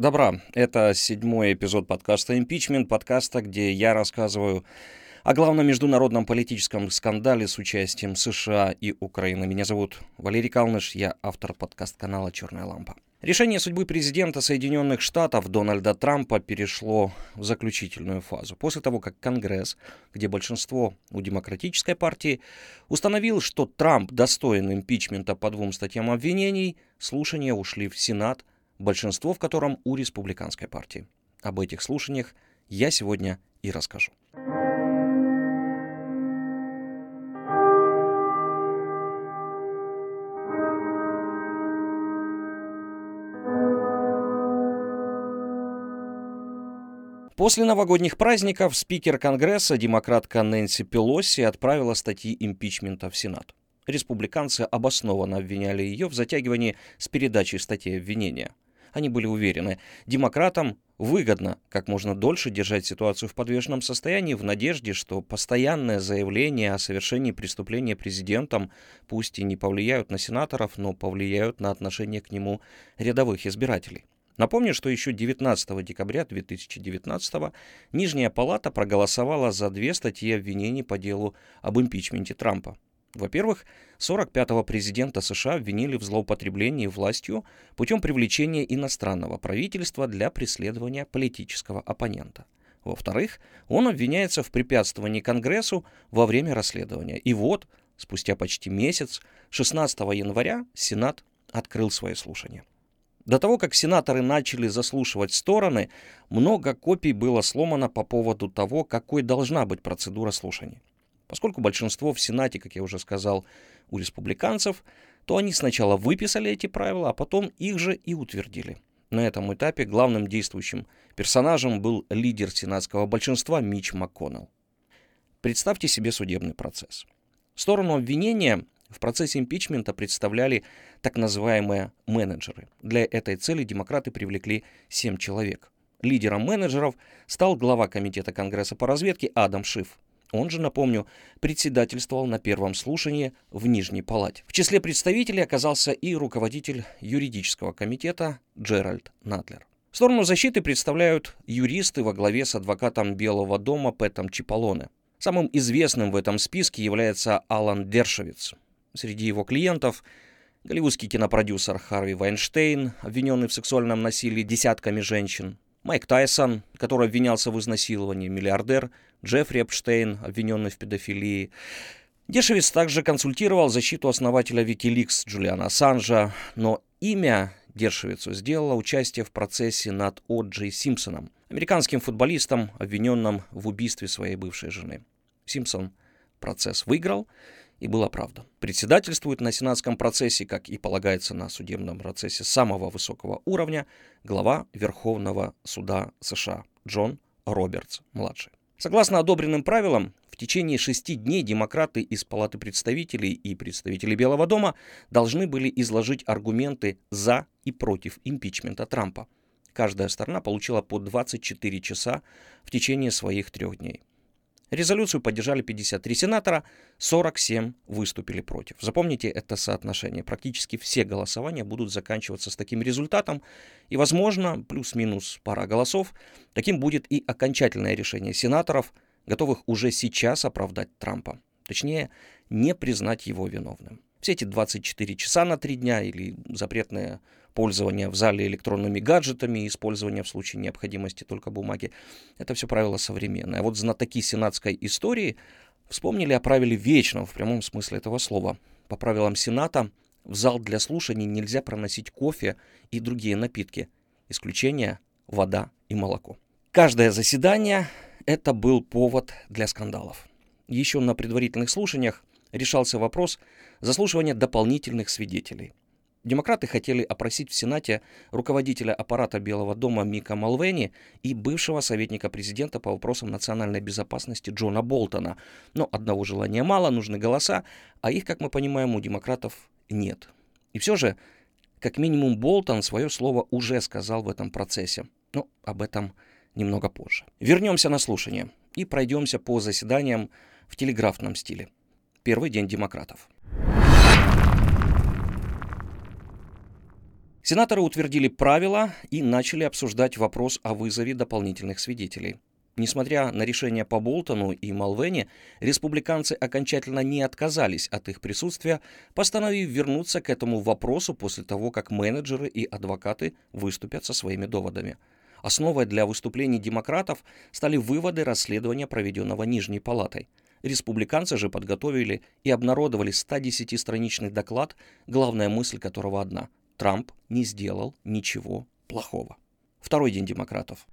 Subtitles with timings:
[0.00, 0.40] добра.
[0.54, 4.64] Это седьмой эпизод подкаста «Импичмент», подкаста, где я рассказываю
[5.24, 9.46] о главном международном политическом скандале с участием США и Украины.
[9.46, 12.96] Меня зовут Валерий Калныш, я автор подкаст-канала «Черная лампа».
[13.20, 18.56] Решение судьбы президента Соединенных Штатов Дональда Трампа перешло в заключительную фазу.
[18.56, 19.76] После того, как Конгресс,
[20.14, 22.40] где большинство у Демократической партии,
[22.88, 28.46] установил, что Трамп достоин импичмента по двум статьям обвинений, слушания ушли в Сенат,
[28.80, 31.06] большинство в котором у Республиканской партии.
[31.42, 32.34] Об этих слушаниях
[32.68, 34.12] я сегодня и расскажу.
[47.36, 53.54] После новогодних праздников спикер Конгресса, демократка Нэнси Пелоси, отправила статьи импичмента в Сенат.
[53.86, 58.50] Республиканцы обоснованно обвиняли ее в затягивании с передачей статей обвинения.
[58.92, 64.92] Они были уверены, демократам выгодно как можно дольше держать ситуацию в подвешенном состоянии в надежде,
[64.92, 68.70] что постоянное заявление о совершении преступления президентом
[69.08, 72.60] пусть и не повлияют на сенаторов, но повлияют на отношение к нему
[72.98, 74.04] рядовых избирателей.
[74.36, 77.52] Напомню, что еще 19 декабря 2019
[77.92, 82.78] Нижняя палата проголосовала за две статьи обвинений по делу об импичменте Трампа.
[83.14, 83.66] Во-первых,
[83.98, 87.44] 45-го президента США обвинили в злоупотреблении властью
[87.76, 92.44] путем привлечения иностранного правительства для преследования политического оппонента.
[92.84, 97.18] Во-вторых, он обвиняется в препятствовании Конгрессу во время расследования.
[97.18, 102.64] И вот, спустя почти месяц, 16 января, Сенат открыл свои слушания.
[103.26, 105.90] До того, как сенаторы начали заслушивать стороны,
[106.30, 110.80] много копий было сломано по поводу того, какой должна быть процедура слушаний.
[111.30, 113.44] Поскольку большинство в Сенате, как я уже сказал,
[113.88, 114.82] у республиканцев,
[115.26, 118.78] то они сначала выписали эти правила, а потом их же и утвердили.
[119.10, 124.50] На этом этапе главным действующим персонажем был лидер сенатского большинства Мич МакКоннелл.
[125.40, 127.06] Представьте себе судебный процесс.
[127.54, 130.64] Сторону обвинения в процессе импичмента представляли
[131.00, 132.68] так называемые менеджеры.
[132.82, 135.70] Для этой цели демократы привлекли 7 человек.
[136.02, 136.96] Лидером менеджеров
[137.28, 139.96] стал глава Комитета Конгресса по разведке Адам Шиф.
[140.32, 141.06] Он же, напомню,
[141.40, 144.44] председательствовал на первом слушании в Нижней Палате.
[144.46, 149.66] В числе представителей оказался и руководитель юридического комитета Джеральд Надлер.
[149.92, 154.88] Сторону защиты представляют юристы во главе с адвокатом Белого дома Пэтом Чиполоне.
[155.18, 158.54] Самым известным в этом списке является Алан Дершевиц.
[158.94, 160.04] Среди его клиентов
[160.62, 167.58] голливудский кинопродюсер Харви Вайнштейн, обвиненный в сексуальном насилии десятками женщин, Майк Тайсон, который обвинялся в
[167.58, 168.90] изнасиловании, миллиардер,
[169.24, 171.50] Джеффри Эпштейн, обвиненный в педофилии.
[172.28, 179.92] Дешевец также консультировал защиту основателя Wikileaks Джулиана Ассанжа, но имя Дершевицу сделало участие в процессе
[179.92, 180.42] над О.
[180.42, 185.04] Джей Симпсоном, американским футболистом, обвиненным в убийстве своей бывшей жены.
[185.46, 185.92] Симпсон
[186.38, 187.26] процесс выиграл,
[187.80, 188.46] и была правда.
[188.60, 193.86] Председательствует на сенатском процессе, как и полагается на судебном процессе самого высокого уровня,
[194.22, 198.52] глава Верховного суда США Джон Робертс-младший.
[198.80, 204.74] Согласно одобренным правилам, в течение шести дней демократы из Палаты представителей и представители Белого дома
[205.10, 209.28] должны были изложить аргументы за и против импичмента Трампа.
[209.74, 212.22] Каждая сторона получила по 24 часа
[212.64, 214.00] в течение своих трех дней.
[214.70, 216.62] Резолюцию поддержали 53 сенатора,
[216.98, 218.76] 47 выступили против.
[218.80, 220.22] Запомните это соотношение.
[220.22, 223.42] Практически все голосования будут заканчиваться с таким результатом.
[223.88, 226.14] И, возможно, плюс-минус пара голосов,
[226.52, 228.92] таким будет и окончательное решение сенаторов,
[229.26, 231.40] готовых уже сейчас оправдать Трампа.
[231.66, 232.10] Точнее,
[232.48, 234.00] не признать его виновным.
[234.20, 237.20] Все эти 24 часа на три дня или запретное
[237.52, 241.90] пользование в зале электронными гаджетами, использование в случае необходимости только бумаги,
[242.38, 243.60] это все правило современное.
[243.60, 245.36] А вот знатоки сенатской истории
[245.88, 248.56] вспомнили о правиле вечном в прямом смысле этого слова.
[248.88, 249.90] По правилам Сената
[250.24, 252.56] в зал для слушаний нельзя проносить кофе
[252.90, 253.88] и другие напитки.
[254.28, 256.38] Исключение– вода и молоко.
[256.72, 257.88] Каждое заседание–
[258.26, 260.28] это был повод для скандалов.
[260.68, 263.38] Еще на предварительных слушаниях решался вопрос
[263.80, 265.72] заслушивания дополнительных свидетелей.
[266.22, 272.78] Демократы хотели опросить в Сенате руководителя аппарата Белого дома Мика Малвени и бывшего советника президента
[272.78, 275.38] по вопросам национальной безопасности Джона Болтона.
[275.72, 277.64] Но одного желания мало, нужны голоса,
[278.02, 280.28] а их, как мы понимаем, у демократов нет.
[280.74, 281.16] И все же,
[281.78, 285.06] как минимум, Болтон свое слово уже сказал в этом процессе.
[285.32, 286.12] Но об этом
[286.54, 287.24] немного позже.
[287.38, 290.28] Вернемся на слушание и пройдемся по заседаниям
[290.68, 291.68] в телеграфном стиле.–
[292.22, 293.30] Первый день демократов.
[297.42, 302.36] Сенаторы утвердили правила и начали обсуждать вопрос о вызове дополнительных свидетелей.
[302.76, 305.28] Несмотря на решения по Болтону и Малвене,
[305.60, 308.80] республиканцы окончательно не отказались от их присутствия,
[309.14, 314.98] постановив вернуться к этому вопросу после того, как менеджеры и адвокаты выступят со своими доводами.
[315.42, 320.28] Основой для выступлений демократов стали выводы расследования, проведенного Нижней палатой.
[320.62, 324.76] Республиканцы же подготовили и обнародовали 110-страничный доклад,
[325.06, 329.36] главная мысль которого одна– Трамп не сделал ничего плохого.
[329.82, 330.86] Второй день демократов.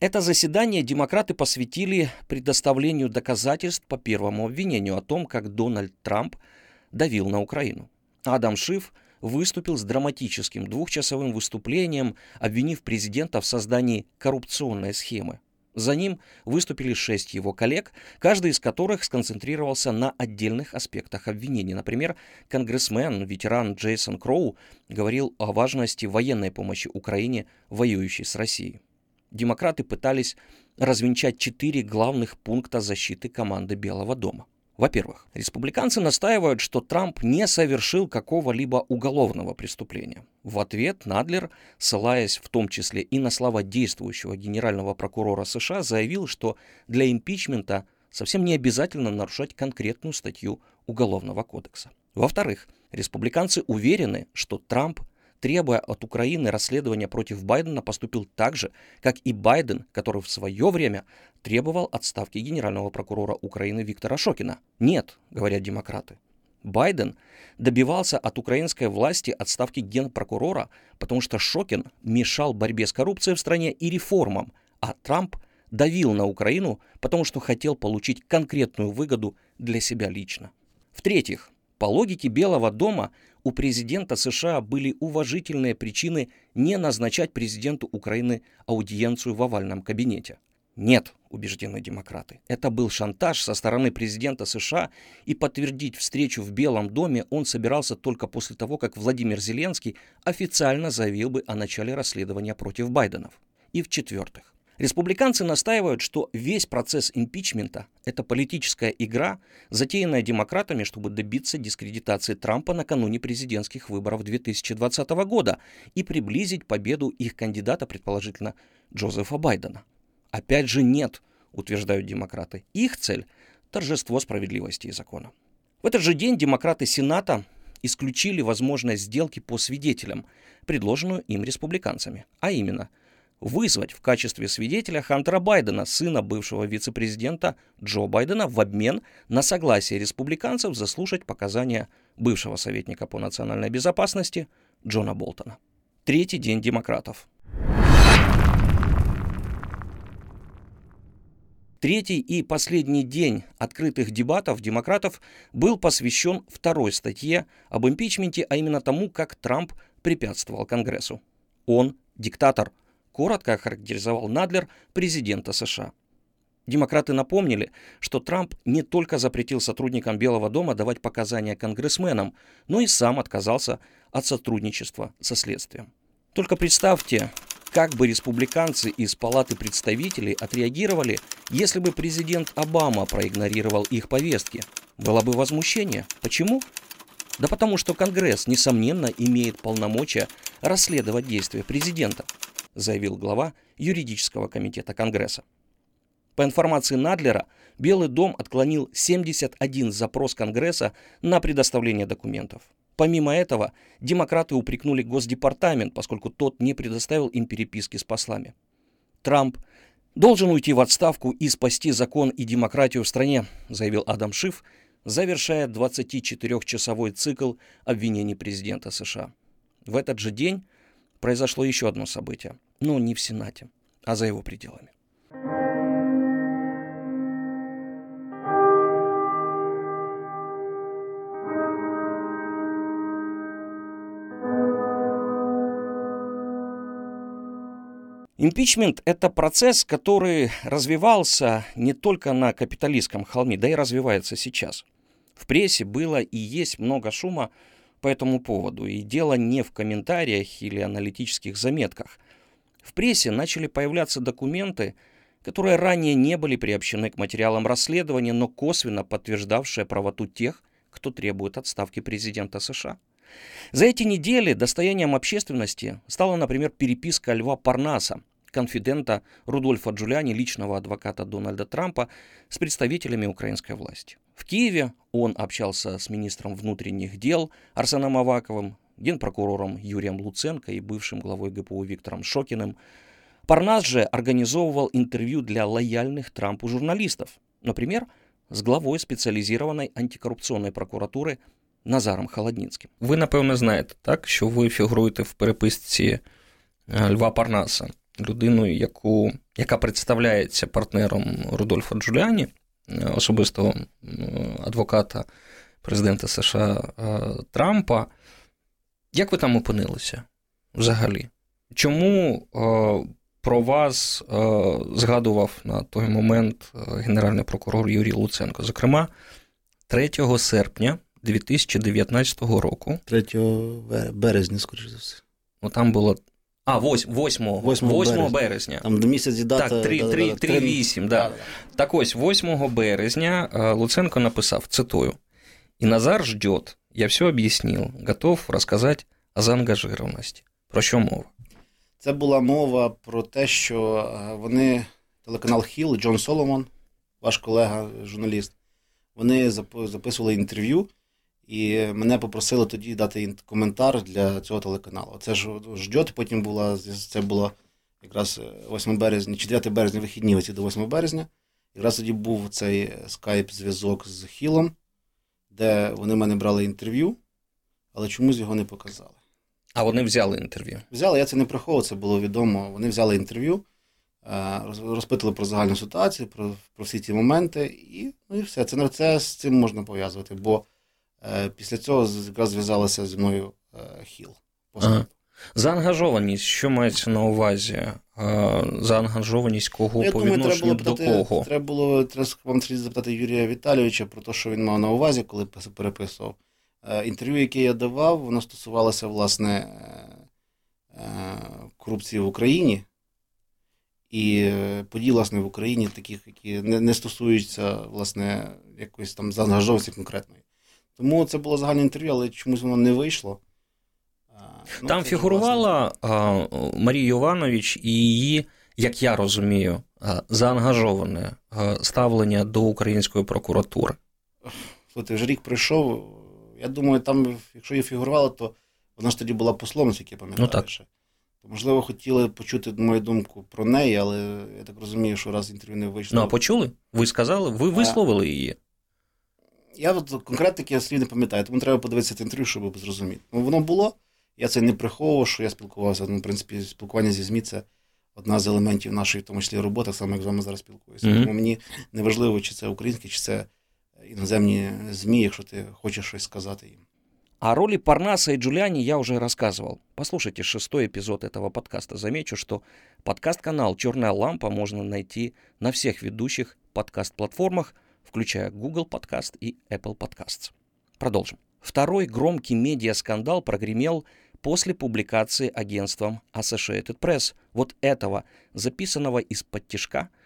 [0.00, 6.34] Это заседание демократы посвятили предоставлению доказательств по первому обвинению о том, как Дональд Трамп
[6.90, 7.88] давил на Украину.
[8.24, 15.38] Адам Шиф выступил с драматическим двухчасовым выступлением, обвинив президента в создании коррупционной схемы.
[15.76, 21.74] За ним выступили шесть его коллег, каждый из которых сконцентрировался на отдельных аспектах обвинений.
[21.74, 22.16] Например,
[22.48, 24.56] конгрессмен, ветеран Джейсон Кроу
[24.88, 28.80] говорил о важности военной помощи Украине, воюющей с Россией
[29.30, 30.36] демократы пытались
[30.78, 34.46] развенчать четыре главных пункта защиты команды Белого дома.
[34.76, 40.26] Во-первых, республиканцы настаивают, что Трамп не совершил какого-либо уголовного преступления.
[40.42, 46.26] В ответ Надлер, ссылаясь в том числе и на слова действующего генерального прокурора США, заявил,
[46.26, 46.56] что
[46.88, 51.90] для импичмента совсем не обязательно нарушать конкретную статью Уголовного кодекса.
[52.14, 55.00] Во-вторых, республиканцы уверены, что Трамп
[55.40, 60.70] требуя от Украины расследования против Байдена, поступил так же, как и Байден, который в свое
[60.70, 61.04] время
[61.42, 64.58] требовал отставки генерального прокурора Украины Виктора Шокина.
[64.78, 66.18] Нет, говорят демократы.
[66.62, 67.16] Байден
[67.58, 70.68] добивался от украинской власти отставки генпрокурора,
[70.98, 75.36] потому что Шокин мешал борьбе с коррупцией в стране и реформам, а Трамп
[75.70, 80.50] давил на Украину, потому что хотел получить конкретную выгоду для себя лично.
[80.92, 83.12] В-третьих, по логике Белого дома
[83.46, 90.40] у президента США были уважительные причины не назначать президенту Украины аудиенцию в овальном кабинете.
[90.74, 92.40] Нет, убеждены демократы.
[92.48, 94.90] Это был шантаж со стороны президента США,
[95.26, 99.94] и подтвердить встречу в Белом доме он собирался только после того, как Владимир Зеленский
[100.24, 103.40] официально заявил бы о начале расследования против Байденов.
[103.72, 109.40] И в-четвертых, Республиканцы настаивают, что весь процесс импичмента– это политическая игра,
[109.70, 115.58] затеянная демократами, чтобы добиться дискредитации Трампа накануне президентских выборов 2020 года
[115.94, 118.54] и приблизить победу их кандидата, предположительно,
[118.94, 119.82] Джозефа Байдена.
[120.30, 121.22] Опять же нет,
[121.52, 122.66] утверждают демократы.
[122.74, 123.24] Их цель–
[123.70, 125.32] торжество справедливости и закона.
[125.82, 127.46] В этот же день демократы Сената
[127.80, 130.26] исключили возможность сделки по свидетелям,
[130.66, 132.90] предложенную им республиканцами, а именно–
[133.40, 139.98] вызвать в качестве свидетеля Хантера Байдена, сына бывшего вице-президента Джо Байдена, в обмен на согласие
[139.98, 144.48] республиканцев заслушать показания бывшего советника по национальной безопасности
[144.86, 145.58] Джона Болтона.
[146.04, 147.28] Третий день демократов.
[151.78, 155.20] Третий и последний день открытых дебатов демократов
[155.52, 161.20] был посвящен второй статье об импичменте, а именно тому, как Трамп препятствовал Конгрессу.
[161.66, 162.72] Он диктатор–
[163.16, 165.92] коротко охарактеризовал Надлер президента США.
[166.66, 172.34] Демократы напомнили, что Трамп не только запретил сотрудникам Белого дома давать показания конгрессменам,
[172.68, 173.78] но и сам отказался
[174.12, 175.94] от сотрудничества со следствием.
[176.34, 177.30] Только представьте,
[177.70, 181.18] как бы республиканцы из Палаты представителей отреагировали,
[181.48, 184.60] если бы президент Обама проигнорировал их повестки.
[184.98, 186.04] Было бы возмущение.
[186.20, 186.60] Почему?
[187.38, 190.28] Да потому что Конгресс, несомненно, имеет полномочия
[190.60, 192.26] расследовать действия президента
[192.76, 195.42] заявил глава юридического комитета Конгресса.
[196.36, 197.46] По информации Надлера,
[197.78, 200.92] Белый дом отклонил 71 запрос Конгресса
[201.22, 202.62] на предоставление документов.
[202.96, 208.54] Помимо этого, демократы упрекнули Госдепартамент, поскольку тот не предоставил им переписки с послами.
[209.22, 209.58] Трамп
[210.14, 214.64] должен уйти в отставку и спасти закон и демократию в стране, заявил Адам Шиф,
[215.04, 217.54] завершая 24-часовой цикл
[217.84, 219.32] обвинений президента США.
[219.84, 220.64] В этот же день
[221.20, 223.68] произошло еще одно событие, но не в Сенате,
[224.04, 224.90] а за его пределами.
[238.38, 244.84] Импичмент– это процесс, который развивался не только на капиталистском холме, да и развивается сейчас.
[245.34, 247.50] В прессе было и есть много шума
[248.02, 248.86] по этому поводу.
[248.86, 252.18] И дело не в комментариях или аналитических заметках.
[252.86, 254.94] В прессе начали появляться документы,
[255.42, 261.58] которые ранее не были приобщены к материалам расследования, но косвенно подтверждавшие правоту тех, кто требует
[261.58, 263.00] отставки президента США.
[263.72, 271.24] За эти недели достоянием общественности стала, например, переписка Льва Парнаса, конфидента Рудольфа Джулиани, личного адвоката
[271.24, 272.08] Дональда Трампа,
[272.48, 274.16] с представителями украинской власти.
[274.36, 281.19] В Киеве он общался с министром внутренних дел Арсеном Аваковым, генпрокурором Юрием Луценко и бывшим
[281.19, 282.75] главой ГПУ Виктором Шокиным.
[283.45, 287.29] Парнас же организовывал интервью для лояльных Трампу журналистов,
[287.63, 288.05] например,
[288.49, 291.37] з главою спеціалізованої антикорупційної прокуратури
[291.85, 292.91] Назаром Холодніцьким.
[292.99, 296.19] Ви, напевно, знаєте, так, що ви фігуруєте в переписці
[297.09, 297.87] Льва Парнаса,
[298.19, 302.47] людиною, яку, яка представляється партнером Рудольфа Джуліані,
[303.15, 303.73] особистого
[304.59, 305.25] адвоката
[305.81, 306.83] президента США
[307.51, 308.07] Трампа.
[309.16, 310.22] Як ви там опинилися
[310.74, 311.28] взагалі?
[311.74, 312.46] Чому
[313.46, 314.34] про вас е,
[314.96, 318.62] згадував на той момент е, генеральний прокурор Юрій Луценко.
[318.62, 319.08] Зокрема,
[319.86, 322.98] 3 серпня 2019 року.
[323.04, 323.24] 3
[324.12, 325.16] березня, скоріш за все.
[325.62, 326.16] Ну, там було.
[326.64, 328.28] А, 8 8, 8, 8 березня.
[328.30, 328.80] березня.
[328.82, 329.68] Там до місяці дата.
[329.68, 331.30] Так, 3, 3, 3, 8, да.
[331.76, 335.14] Так ось, 8 березня е, Луценко написав, цитую,
[335.82, 340.42] «И Назар ждет, я все объяснил, готов рассказать о заангажированности».
[340.68, 341.24] Про що мова?
[341.98, 344.86] Це була мова про те, що е, вони,
[345.24, 346.66] телеканал Хіл, Джон Соломон,
[347.20, 348.56] ваш колега, журналіст,
[349.14, 350.88] вони записували інтерв'ю,
[351.46, 355.18] і мене попросили тоді дати коментар для цього телеканалу.
[355.20, 357.52] Це ж ждет, потім була це було
[358.02, 358.40] якраз
[358.72, 361.26] 8 березня, 9 березня, вихідні оці до 8 березня.
[361.74, 364.72] Якраз тоді був цей скайп-зв'язок з Хілом,
[365.56, 367.16] де вони мене брали інтерв'ю,
[367.92, 369.10] але чомусь його не показали.
[369.74, 370.80] А вони взяли інтерв'ю?
[370.92, 372.70] Взяли, я це не приховував, це було відомо.
[372.70, 373.64] Вони взяли інтерв'ю,
[374.26, 378.64] е, розпитали про загальну ситуацію, про про всі ті моменти, і ну і все.
[378.64, 380.64] Це це з цим можна пов'язувати, бо
[381.22, 384.30] е, після цього якраз зв'язалася зі мною е, Хіл.
[384.74, 385.06] Ага.
[385.54, 387.74] Заангажованість, що мається на увазі?
[388.18, 391.44] Е, заангажованість кого я по думаю, відношенню до кого?
[391.44, 395.46] Треба було треба вам запитати Юрія Віталійовича про те, що він мав на увазі, коли
[395.46, 396.34] переписував.
[396.88, 399.68] Е, інтерв'ю, яке я давав, воно стосувалося власне
[400.94, 401.00] е,
[401.76, 402.82] корупції в Україні
[404.10, 404.50] і
[404.88, 410.42] подій, власне, в Україні, таких, які не стосуються власне, якоїсь там заангажованості конкретної.
[410.96, 413.40] Тому це було загальне інтерв'ю, але чомусь воно не вийшло.
[414.82, 415.92] Ну, Там фігурувала
[416.74, 418.46] Марія Іванович і її,
[418.76, 419.82] як я розумію,
[420.28, 421.32] заангажоване
[421.82, 423.94] ставлення до української прокуратури.
[424.92, 426.04] Слухайте, вже рік пройшов.
[426.60, 428.54] Я думаю, там, якщо її фігурувало, то
[428.96, 430.46] вона ж тоді була послом, як я пам'ятаю.
[430.46, 430.68] Ну, так.
[430.68, 430.84] ще.
[431.42, 435.76] То, можливо, хотіли почути мою думку про неї, але я так розумію, що раз інтерв'ю
[435.76, 436.16] не вийшло.
[436.16, 436.70] Ну, а почули?
[436.92, 438.56] Ви сказали, ви висловили її.
[439.76, 443.20] Я от конкретно слів не пам'ятаю, тому треба подивитися це інтерв'ю, щоб зрозуміти.
[443.32, 443.94] Ну, воно було,
[444.37, 446.05] я це не приховував, що я спілкувався.
[446.09, 447.63] Ну, в принципі, спілкування зі ЗМІ це
[448.15, 451.07] одна з елементів нашої, в тому числі, роботи, саме як з вами зараз спілкуюся.
[451.07, 451.21] Mm-hmm.
[451.21, 451.59] Тому мені
[451.93, 453.45] не важливо, чи це українське, чи це
[454.03, 456.87] иноземные ЗМИ, якщо ты хочешь что сказать им.
[457.39, 459.79] О роли Парнаса и Джулиани я уже рассказывал.
[459.95, 461.97] Послушайте шестой эпизод этого подкаста.
[461.97, 462.61] Замечу, что
[463.03, 467.73] подкаст-канал «Черная лампа» можно найти на всех ведущих подкаст-платформах,
[468.03, 470.51] включая Google Podcast и Apple Podcasts.
[470.99, 471.39] Продолжим.
[471.61, 474.05] Второй громкий медиаскандал прогремел
[474.46, 478.22] после публикации агентством Associated Press вот этого,
[478.54, 480.08] записанного из-под тишка–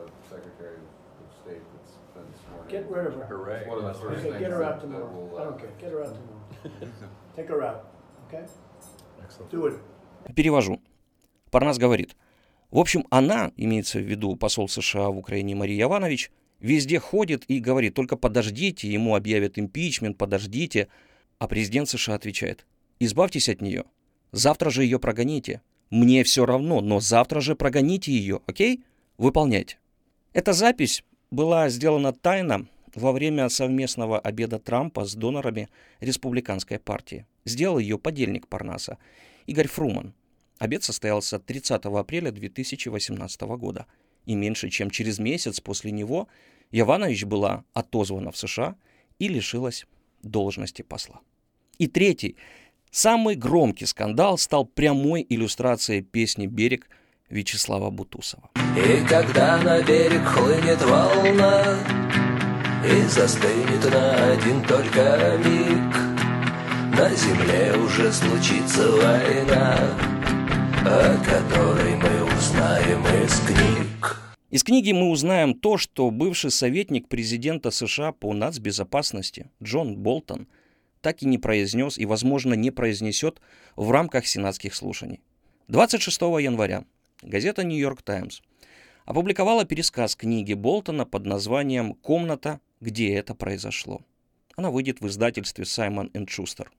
[2.71, 3.25] Get rid of her.
[3.27, 3.67] Hooray.
[3.67, 5.11] One of the first Okay, things get her out that- that tomorrow.
[5.11, 5.71] will, I uh, don't care.
[5.81, 6.41] Get her out tomorrow.
[7.35, 7.79] Take her out.
[8.27, 8.45] Okay?
[9.23, 9.51] Excellent.
[9.51, 9.79] Do it.
[10.35, 10.81] Перевожу.
[11.51, 12.15] Парнас говорит.
[12.69, 17.59] В общем, она, имеется в виду посол США в Украине Мария Иванович, везде ходит и
[17.59, 20.87] говорит, только подождите, ему объявят импичмент, подождите.
[21.39, 22.65] А президент США отвечает,
[22.99, 23.83] избавьтесь от нее.
[24.31, 25.61] Завтра же ее прогоните.
[25.89, 28.83] Мне все равно, но завтра же прогоните ее, окей?
[29.17, 29.77] Выполняйте.
[30.31, 35.69] Эта запись была сделана тайно во время совместного обеда Трампа с донорами
[36.01, 37.25] республиканской партии.
[37.45, 38.97] Сделал ее подельник Парнаса,
[39.47, 40.13] Игорь Фруман.
[40.59, 43.87] Обед состоялся 30 апреля 2018 года.
[44.25, 46.27] И меньше чем через месяц после него
[46.69, 48.75] Яванович была отозвана в США
[49.17, 49.87] и лишилась
[50.21, 51.21] должности посла.
[51.79, 52.35] И третий,
[52.91, 56.89] Самый громкий скандал стал прямой иллюстрацией песни «Берег»
[57.31, 58.49] Вячеслава Бутусова.
[58.75, 61.77] И когда на берег хлынет волна
[62.85, 65.95] И застынет на один только миг
[66.97, 69.77] На земле уже случится война
[70.85, 74.17] О которой мы узнаем из книг
[74.51, 80.45] из книги мы узнаем то, что бывший советник президента США по нацбезопасности Джон Болтон
[80.99, 83.39] так и не произнес и, возможно, не произнесет
[83.77, 85.21] в рамках сенатских слушаний.
[85.69, 86.83] 26 января
[87.21, 88.41] газета «Нью-Йорк Таймс»
[89.05, 94.01] опубликовала пересказ книги Болтона под названием «Комната, где это произошло».
[94.55, 96.71] Она выйдет в издательстве «Саймон Шустер».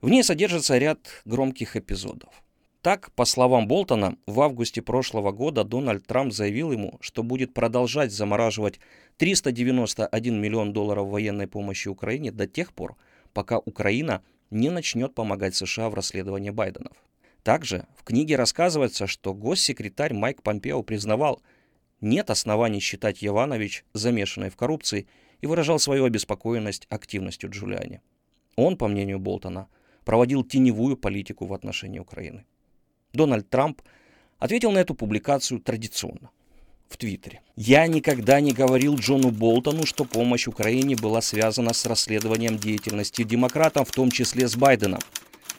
[0.00, 2.42] В ней содержится ряд громких эпизодов.
[2.82, 8.12] Так, по словам Болтона, в августе прошлого года Дональд Трамп заявил ему, что будет продолжать
[8.12, 8.78] замораживать
[9.16, 12.96] 391 миллион долларов военной помощи Украине до тех пор,
[13.32, 16.96] пока Украина не начнет помогать США в расследовании Байденов.
[17.48, 21.40] Также в книге рассказывается, что госсекретарь Майк Помпео признавал,
[22.02, 25.08] нет оснований считать Яванович замешанной в коррупции
[25.40, 28.02] и выражал свою обеспокоенность активностью Джулиани.
[28.56, 29.68] Он, по мнению Болтона,
[30.04, 32.44] проводил теневую политику в отношении Украины.
[33.14, 33.80] Дональд Трамп
[34.38, 36.28] ответил на эту публикацию традиционно
[36.90, 37.40] в Твиттере.
[37.56, 43.88] «Я никогда не говорил Джону Болтону, что помощь Украине была связана с расследованием деятельности демократов,
[43.88, 45.00] в том числе с Байденом.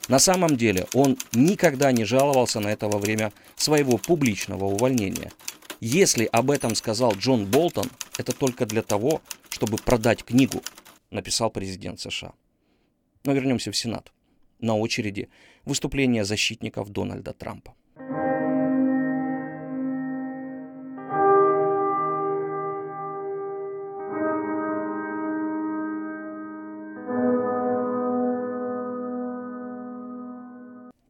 [0.09, 5.31] На самом деле он никогда не жаловался на это во время своего публичного увольнения.
[5.81, 10.63] Если об этом сказал Джон Болтон, это только для того, чтобы продать книгу,
[11.11, 12.33] написал президент США.
[13.23, 14.11] Но вернемся в Сенат.
[14.59, 15.29] На очереди
[15.63, 17.75] выступление защитников Дональда Трампа.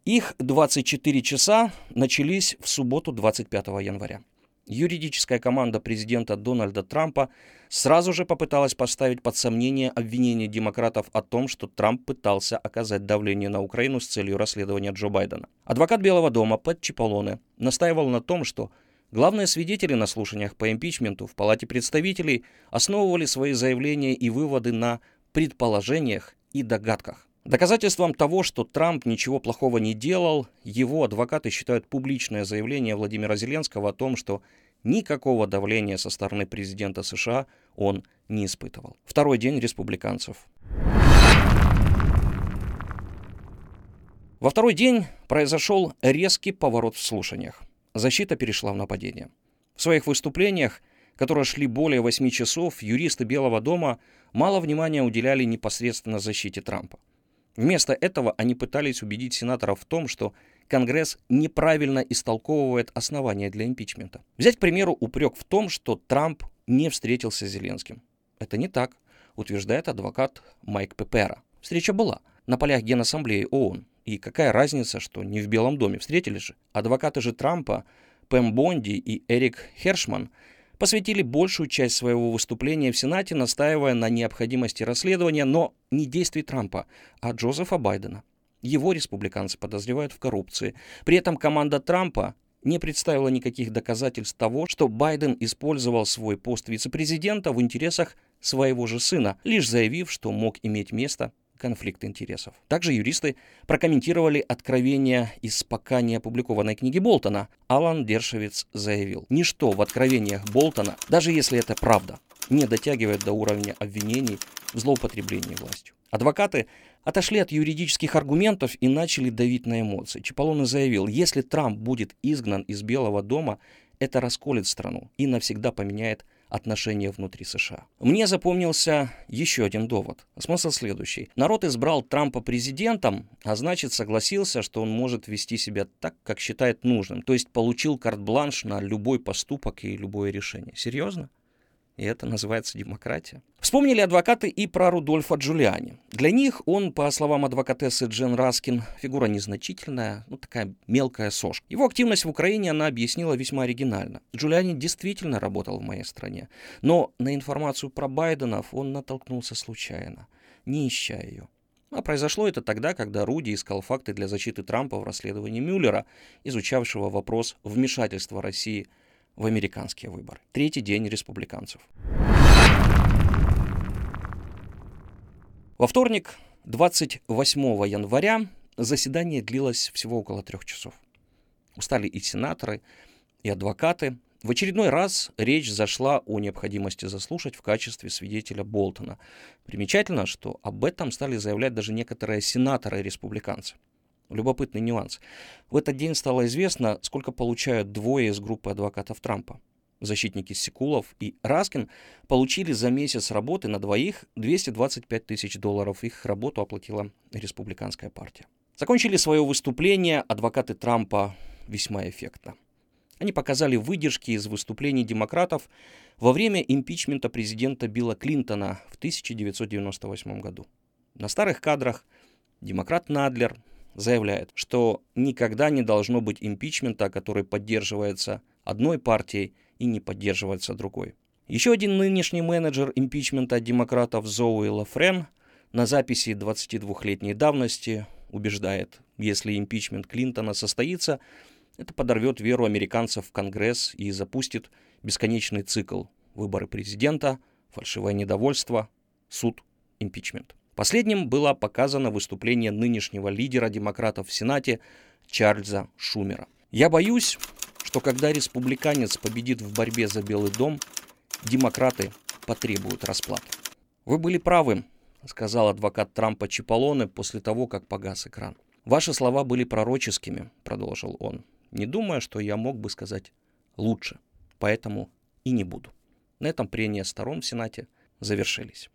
[0.10, 4.24] Их 24 часа начались в субботу 25 января.
[4.66, 7.30] Юридическая команда президента Дональда Трампа
[7.68, 13.50] сразу же попыталась поставить под сомнение обвинение демократов о том, что Трамп пытался оказать давление
[13.50, 15.48] на Украину с целью расследования Джо Байдена.
[15.64, 18.72] Адвокат Белого дома Пэт Чиполоне настаивал на том, что
[19.12, 25.02] главные свидетели на слушаниях по импичменту в Палате представителей основывали свои заявления и выводы на
[25.34, 27.29] предположениях и догадках.
[27.50, 33.90] Доказательством того, что Трамп ничего плохого не делал, его адвокаты считают публичное заявление Владимира Зеленского
[33.90, 34.44] о том, что
[34.84, 38.98] никакого давления со стороны президента США он не испытывал.
[39.04, 40.46] Второй день республиканцев.
[44.40, 47.64] Во второй день произошел резкий поворот в слушаниях.
[47.96, 49.30] Защита перешла в нападение.
[49.76, 50.84] В своих выступлениях,
[51.16, 53.98] которые шли более 8 часов, юристы Белого дома
[54.34, 57.00] мало внимания уделяли непосредственно защите Трампа.
[57.60, 60.32] Вместо этого они пытались убедить сенаторов в том, что
[60.70, 64.24] Конгресс неправильно истолковывает основания для импичмента.
[64.38, 68.02] Взять, к примеру, упрек в том, что Трамп не встретился с Зеленским.
[68.40, 68.96] Это не так,
[69.36, 71.44] утверждает адвокат Майк Пепера.
[71.60, 73.86] Встреча была на полях Генассамблеи ООН.
[74.06, 76.56] И какая разница, что не в Белом доме, встретились же.
[76.72, 77.84] Адвокаты же Трампа,
[78.30, 80.30] Пэм Бонди и Эрик Хершман–
[80.80, 86.88] посвятили большую часть своего выступления в Сенате, настаивая на необходимости расследования, но не действий Трампа,
[87.22, 88.24] а Джозефа Байдена.
[88.62, 90.74] Его республиканцы подозревают в коррупции.
[91.06, 97.52] При этом команда Трампа не представила никаких доказательств того, что Байден использовал свой пост вице-президента
[97.52, 102.56] в интересах своего же сына, лишь заявив, что мог иметь место конфликт интересов.
[102.68, 103.36] Также юристы
[103.68, 107.50] прокомментировали откровения из пока не опубликованной книги Болтона.
[107.68, 112.20] Алан Дершевиц заявил, ничто в откровениях Болтона, даже если это правда,
[112.50, 114.40] не дотягивает до уровня обвинений
[114.74, 115.94] в злоупотреблении властью.
[116.10, 116.66] Адвокаты
[117.04, 120.22] отошли от юридических аргументов и начали давить на эмоции.
[120.22, 123.60] Чаполоне заявил, если Трамп будет изгнан из Белого дома,
[124.00, 127.86] это расколет страну и навсегда поменяет отношения внутри США.
[128.00, 130.26] Мне запомнился еще один довод.
[130.38, 131.30] Смысл следующий.
[131.36, 136.84] Народ избрал Трампа президентом, а значит согласился, что он может вести себя так, как считает
[136.84, 137.22] нужным.
[137.22, 140.74] То есть получил карт-бланш на любой поступок и любое решение.
[140.76, 141.30] Серьезно?
[142.00, 143.44] И это называется демократия.
[143.60, 146.00] Вспомнили адвокаты и про Рудольфа Джулиани.
[146.12, 151.66] Для них он, по словам адвокатессы Джен Раскин, фигура незначительная, ну такая мелкая сошка.
[151.68, 154.22] Его активность в Украине она объяснила весьма оригинально.
[154.34, 156.48] Джулиани действительно работал в моей стране,
[156.82, 160.28] но на информацию про Байденов он натолкнулся случайно,
[160.66, 161.50] не ища ее.
[161.92, 166.06] А произошло это тогда, когда Руди искал факты для защиты Трампа в расследовании Мюллера,
[166.46, 168.88] изучавшего вопрос вмешательства России
[169.36, 170.42] в американские выборы.
[170.52, 171.82] Третий день республиканцев.
[175.78, 180.94] Во вторник, 28 января заседание длилось всего около трех часов.
[181.76, 182.82] Устали и сенаторы,
[183.44, 184.18] и адвокаты.
[184.44, 189.18] В очередной раз речь зашла о необходимости заслушать в качестве свидетеля Болтона.
[189.66, 193.76] Примечательно, что об этом стали заявлять даже некоторые сенаторы-республиканцы.
[194.30, 195.20] Любопытный нюанс.
[195.70, 199.60] В этот день стало известно, сколько получают двое из группы адвокатов Трампа.
[200.02, 201.90] Защитники Секулов и Раскин
[202.28, 206.04] получили за месяц работы на двоих 225 тысяч долларов.
[206.04, 208.46] Их работу оплатила республиканская партия.
[208.78, 211.36] Закончили свое выступление адвокаты Трампа
[211.68, 212.56] весьма эффектно.
[213.18, 215.70] Они показали выдержки из выступлений демократов
[216.18, 220.66] во время импичмента президента Билла Клинтона в 1998 году.
[221.16, 222.06] На старых кадрах
[222.62, 223.58] демократ Надлер
[224.00, 231.16] заявляет, что никогда не должно быть импичмента, который поддерживается одной партией и не поддерживается другой.
[231.48, 235.28] Еще один нынешний менеджер импичмента демократов Зоуи Лафрен
[235.72, 241.20] на записи 22-летней давности убеждает, если импичмент Клинтона состоится,
[241.78, 244.70] это подорвет веру американцев в Конгресс и запустит
[245.02, 246.04] бесконечный цикл
[246.36, 248.90] выборы президента, фальшивое недовольство,
[249.28, 249.64] суд,
[250.00, 250.56] импичмент.
[250.76, 254.80] Последним было показано выступление нынешнего лидера демократов в Сенате
[255.28, 256.48] Чарльза Шумера.
[256.72, 257.38] Я боюсь,
[257.84, 260.80] что когда республиканец победит в борьбе за Белый дом,
[261.44, 262.12] демократы
[262.46, 263.48] потребуют расплаты.
[264.06, 264.84] Вы были правы,
[265.26, 268.56] сказал адвокат Трампа Чиполлоне после того, как погас экран.
[268.86, 273.32] Ваши слова были пророческими, продолжил он не думая, что я мог бы сказать
[273.78, 274.20] лучше.
[274.60, 275.10] Поэтому
[275.44, 275.92] и не буду.
[276.40, 277.88] На этом прения сторон в Сенате
[278.20, 278.90] завершились.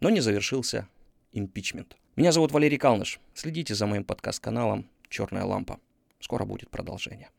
[0.00, 0.88] Но не завершился
[1.32, 1.96] импичмент.
[2.16, 3.20] Меня зовут Валерий Калныш.
[3.34, 5.80] Следите за моим подкаст-каналом «Черная лампа».
[6.20, 7.30] Скоро будет продолжение.